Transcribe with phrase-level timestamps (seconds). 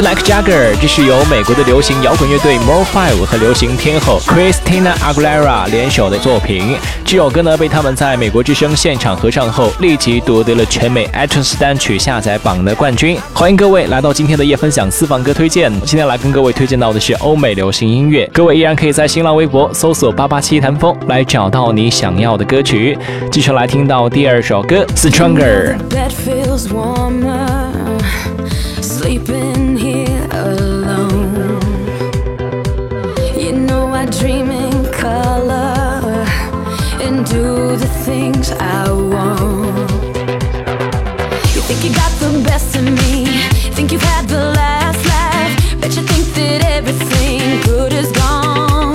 [0.00, 6.74] Like Jagger，这是由美国的流行摇滚乐队 More Five 和流行天后 Christina Aguilera 联手的作品。
[7.04, 13.18] 这首歌呢，被他们在美国之声现场合唱后，立即夺得了全美 iTunes 单曲下载榜的冠军。
[13.34, 15.70] 欢迎各位来到今天的夜分享私房歌推荐。
[15.82, 18.28] 今天来跟各位推荐到的是欧美流行音乐。
[18.32, 22.96] 各位依然可以在新浪微博搜索八八七谈风来找到你想要的歌曲。
[23.30, 25.76] 继续来听到第二首歌 Stronger。
[37.40, 39.90] Do the things I want.
[41.54, 43.12] You think you got the best of me,
[43.76, 45.80] think you've had the last laugh.
[45.80, 47.40] Bet you think that everything
[47.70, 48.94] good is gone.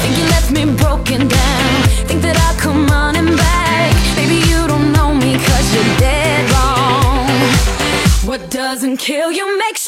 [0.00, 1.74] Think you left me broken down,
[2.08, 3.92] think that I'll come running back.
[4.18, 7.30] Maybe you don't know me cause you're dead wrong.
[8.28, 9.85] What doesn't kill you makes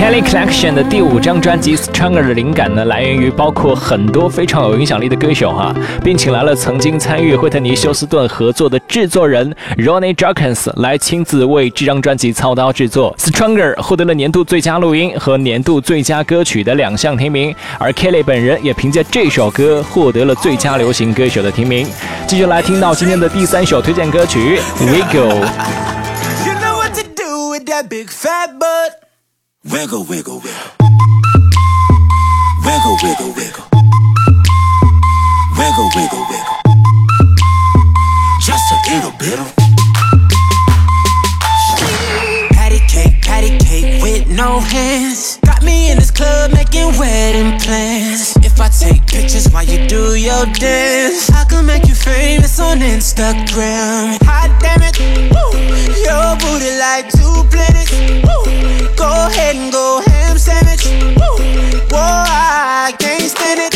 [0.00, 13.14] Kelly Collection 的第五张专辑《Stronger》的灵感呢，来源于包括很多非常有影响力的歌手哈，并请来了曾经参与惠特尼休斯顿合作的制作人 Ronnie j o r k i n s 来亲自为这张专辑操刀制作。
[13.22, 21.86] 《Stronger》获得了年度最佳录音和年度最佳歌曲的两项提名，而 Kelly 本人也凭借这首歌获得了最佳流行歌手的提名。
[22.26, 25.46] 继续来听到今天的第三首推荐歌曲《Wiggle》。
[29.62, 30.72] Wiggle, wiggle, wiggle.
[32.64, 33.64] Wiggle, wiggle, wiggle.
[35.58, 36.56] Wiggle, wiggle, wiggle.
[38.40, 39.54] Just a little bit of.
[42.52, 45.38] Patty cake, patty cake with no hands.
[45.44, 48.39] Got me in this club making wedding plans.
[48.60, 54.20] I take pictures while you do your dance, I can make you famous on Instagram.
[54.28, 55.00] Hot damn it,
[55.32, 55.48] woo.
[55.96, 57.88] Your booty like two planets.
[58.20, 58.44] Woo.
[59.00, 60.84] Go ahead and go ham sandwich.
[61.16, 61.40] Woo.
[61.88, 63.72] Whoa, I can't stand it.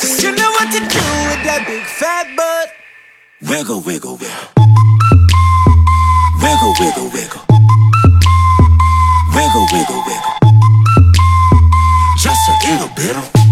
[0.00, 2.72] Cause you know what to do with that big fat butt.
[3.50, 4.48] Wiggle, wiggle, wiggle.
[6.40, 7.44] Wiggle, wiggle, wiggle.
[9.36, 10.34] Wiggle, wiggle, wiggle.
[12.16, 13.51] Just a little bit of.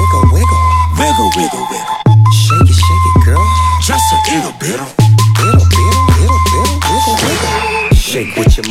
[1.21, 1.97] Wiggle, wiggle, wiggle.
[2.33, 3.45] Shake it, shake it, girl.
[3.79, 4.81] Just a little bit.
[5.37, 7.93] Little, little, little, little, wiggle, wiggle.
[7.93, 8.70] Shake with your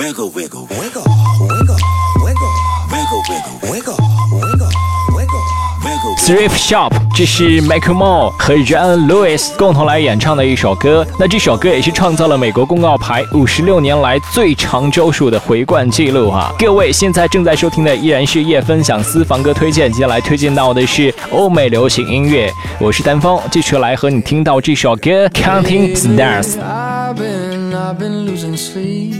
[0.00, 1.04] Wiggle, wiggle, Wiggle,
[1.40, 1.76] wiggle,
[2.24, 2.48] wiggle,
[2.90, 3.22] wiggle, wiggle,
[3.70, 3.96] wiggle,
[4.32, 4.70] wiggle,
[5.14, 5.42] wiggle.
[5.84, 6.16] wiggle.
[6.16, 11.06] Thrift Shop，这是 Michael Moore 和 Ryan Lewis 共同来演唱的一首歌。
[11.18, 16.50] 那这首歌也是创造了美国公告牌五十六年来最长周数的回冠记录哈。
[16.58, 22.50] 各位现在正在收听的依然是夜分享私房歌推荐，接下来推荐到的是欧美流行音乐。
[22.78, 26.56] 我是丹峰，继续来和你听到这首歌 Counting Stars。
[26.58, 29.19] I've been, I've been losing sleep,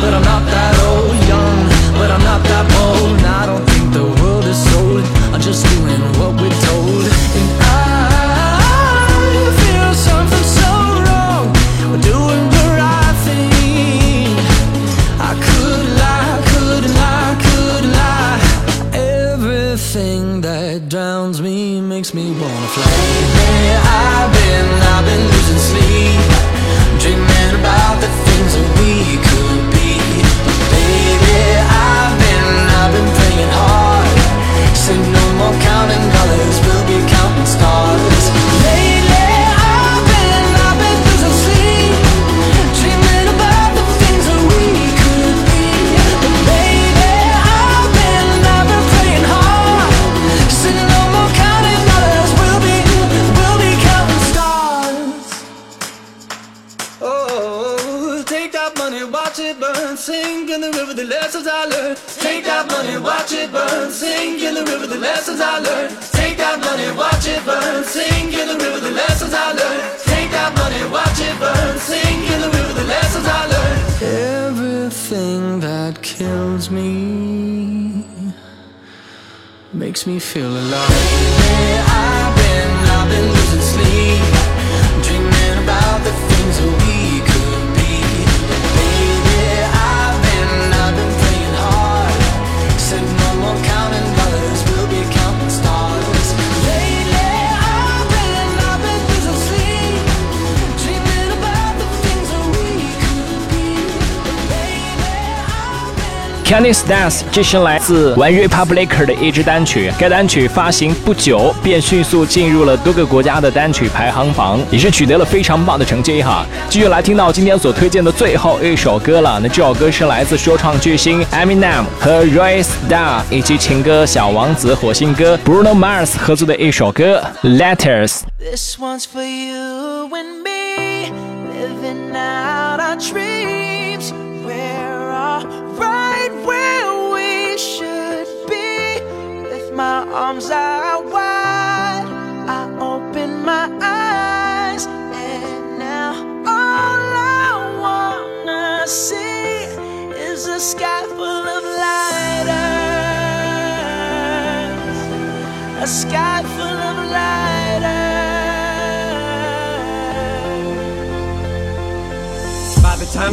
[0.00, 1.16] But I'm not that old.
[1.32, 1.58] Young,
[1.98, 3.18] but I'm not that bold.
[3.18, 5.04] And I don't think the world is sold.
[5.32, 7.04] I'm just doing what we're told.
[7.38, 7.72] And I
[9.60, 10.70] feel something so
[11.06, 11.46] wrong.
[11.90, 14.32] We're doing the right thing.
[15.30, 18.38] I could lie, could lie, could lie.
[19.32, 23.07] Everything that drowns me makes me wanna fly.
[35.78, 36.37] More counting dollars,
[76.48, 78.04] kills me
[79.72, 80.88] makes me feel alive.
[80.90, 82.17] Lately I've
[106.48, 109.92] kenny stars 这是来自玩 republic 的一支单曲。
[109.98, 116.46] 该单曲发行不久便迅速进入了多个国家的单曲排行榜也是取得了非常棒的成绩哈。
[116.70, 131.12] 继续来听到今天所推荐的最后一首歌了那这首歌是来自说唱巨星 eminem 和 royce star 以及情歌小王子火星哥 bruno mars 合作的一首歌 letters this one's for you and me.
[131.52, 133.67] Living out our tree
[139.78, 141.37] my arms out wide,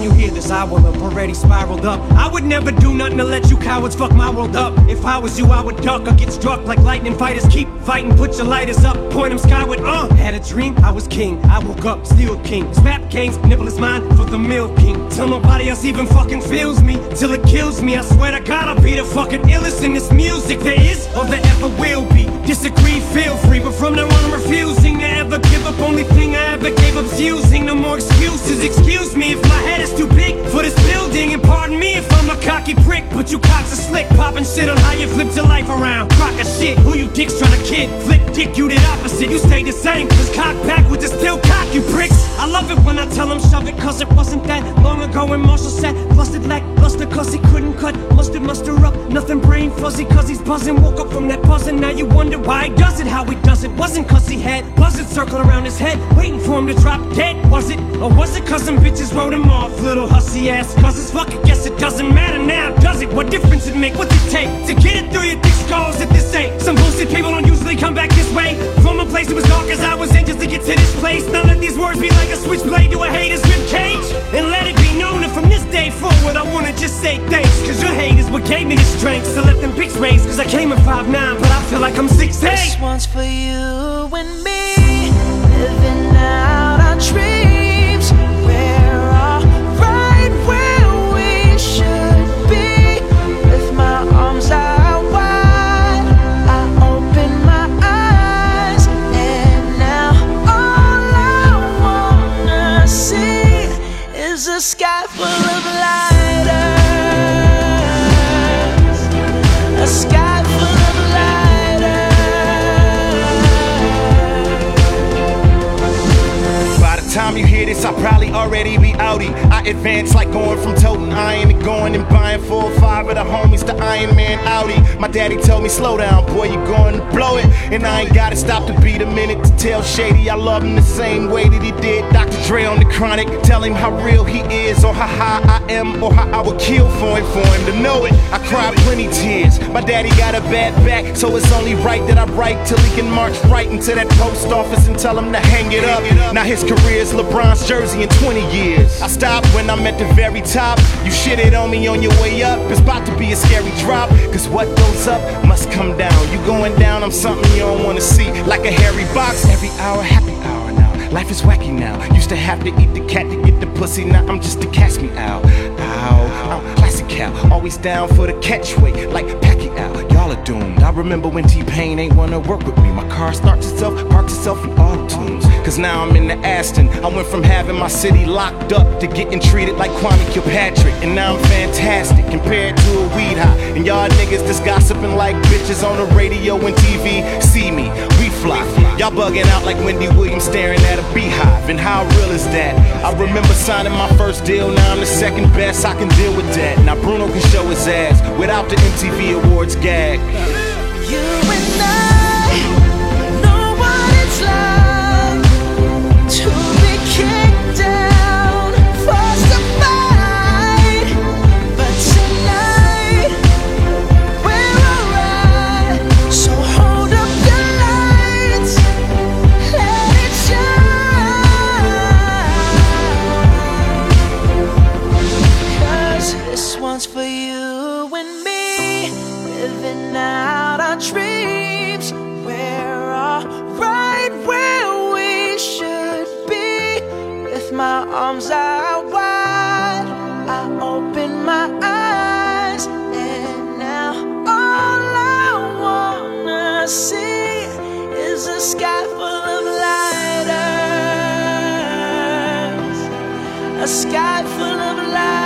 [0.06, 2.00] you hear this, I will have already spiraled up.
[2.12, 4.78] I would never do nothing to let you cowards fuck my world up.
[4.88, 7.46] If I was you, I would duck or get struck like lightning fighters.
[7.48, 9.80] Keep fighting, put your lighters up, point them skyward.
[9.80, 11.44] Uh, had a dream, I was king.
[11.46, 12.72] I woke up, still king.
[12.76, 15.10] Snap kings, nibble is mine for the milk king.
[15.10, 17.98] Till nobody else even fucking feels me, till it kills me.
[17.98, 21.26] I swear to God, I'll be the fucking illest in this music there is or
[21.26, 22.26] there ever will be.
[22.46, 25.80] Disagree, feel free, but from now on, I'm refusing to ever give up.
[25.80, 27.66] Only thing I ever gave up's using.
[27.66, 28.64] No more excuses.
[28.64, 32.12] Excuse me if my head is too big for this building, and pardon me if
[32.14, 33.04] I'm a cocky prick.
[33.12, 36.12] But you cocks are slick, popping shit on how you flipped your life around.
[36.12, 37.90] Crock of shit, who you dicks trying to kid?
[38.04, 39.30] Flick dick, you did opposite.
[39.30, 42.18] You stay the same, cause cock backwards is still cock, you pricks.
[42.38, 45.26] I love it when I tell them shove it, cause it wasn't that long ago
[45.26, 47.96] when Marshall said, busted lack, luster, cause he couldn't cut.
[48.14, 50.82] Mustard, muster up, nothing brain fuzzy, cause he's buzzing.
[50.82, 53.64] Woke up from that buzzing, now you wonder why he does it, how he does
[53.64, 53.72] it.
[53.72, 57.50] Wasn't cause he had buzzards circling around his head, waiting for him to drop dead,
[57.50, 57.80] was it?
[58.02, 60.74] Or was it cause some bitches wrote him off, little hussy ass?
[60.82, 63.14] Cause it's fucking guess it doesn't matter now, does it?
[63.14, 63.94] What difference it make?
[63.96, 66.60] What's it take to get it through your thick skulls if this ain't?
[66.60, 68.58] Some bullshit people don't usually come back this way.
[68.82, 71.00] From a place that was dark as I was in just to get to this
[71.00, 71.26] place.
[71.28, 74.08] Now let these words be like a switchblade to a hater's rib cage.
[74.34, 77.56] And let it be known that from this day forward, I wanna just say thanks.
[77.62, 80.26] Cause your hate is what gave me the strength to let them pics raise.
[80.26, 82.42] Cause I came at 5'9, but I feel like I'm 6'8.
[82.42, 85.12] This one's for you and me,
[85.54, 87.45] living out our dreams.
[125.06, 127.46] My daddy told me, slow down, boy, you going to blow it.
[127.72, 130.74] And I ain't gotta stop to beat a minute to tell Shady I love him
[130.74, 132.36] the same way that he did Dr.
[132.48, 133.28] Dre on the chronic.
[133.44, 136.60] Tell him how real he is, or how high I am, or how I would
[136.60, 138.14] kill for him, for him to know it.
[138.34, 139.60] I cried plenty tears.
[139.70, 142.96] My daddy got a bad back, so it's only right that I write till he
[143.00, 146.02] can march right into that post office and tell him to hang it up.
[146.34, 149.00] Now his career is LeBron's jersey in 20 years.
[149.04, 150.80] I stopped when I'm at the very top.
[151.06, 152.60] You shitted on me on your way up.
[152.72, 154.10] It's about to be a scary drop.
[154.34, 156.32] Cause what goes up must come down.
[156.32, 158.32] You going down, I'm something you don't wanna see.
[158.44, 159.46] Like a hairy box.
[159.46, 161.10] Every hour, happy hour now.
[161.12, 161.96] Life is wacky now.
[162.14, 164.06] Used to have to eat the cat to get the pussy.
[164.06, 165.44] Now I'm just a catch me out.
[165.96, 166.60] Ow.
[166.68, 167.32] I'm classic cow.
[167.52, 169.12] Always down for the catchweight.
[169.12, 170.12] Like Pacquiao.
[170.12, 170.80] Y'all are doomed.
[170.80, 172.92] I remember when T-Pain ain't wanna work with me.
[172.92, 175.46] My car starts itself, parks itself in auto tunes.
[175.66, 176.90] Cause now I'm in the Aston.
[177.04, 180.94] I went from having my city locked up to getting treated like Kwame Kilpatrick.
[181.04, 183.58] And now I'm fantastic compared to a weed high.
[183.76, 187.42] And y'all niggas just gossiping like bitches on the radio and TV.
[187.42, 188.85] See me, we fly.
[188.98, 191.70] Y'all bugging out like Wendy Williams staring at a beehive.
[191.70, 192.74] And how real is that?
[193.04, 195.86] I remember signing my first deal, now I'm the second best.
[195.86, 196.80] I can deal with that.
[196.86, 200.20] Now Bruno can show his ass without the MTV Awards gag.
[201.10, 202.95] You and I
[238.16, 240.08] arms out wide.
[240.48, 244.14] I open my eyes, and now
[244.48, 247.66] all I wanna see
[248.30, 250.60] is a sky full of lighters,
[253.84, 255.45] a sky full of lighters.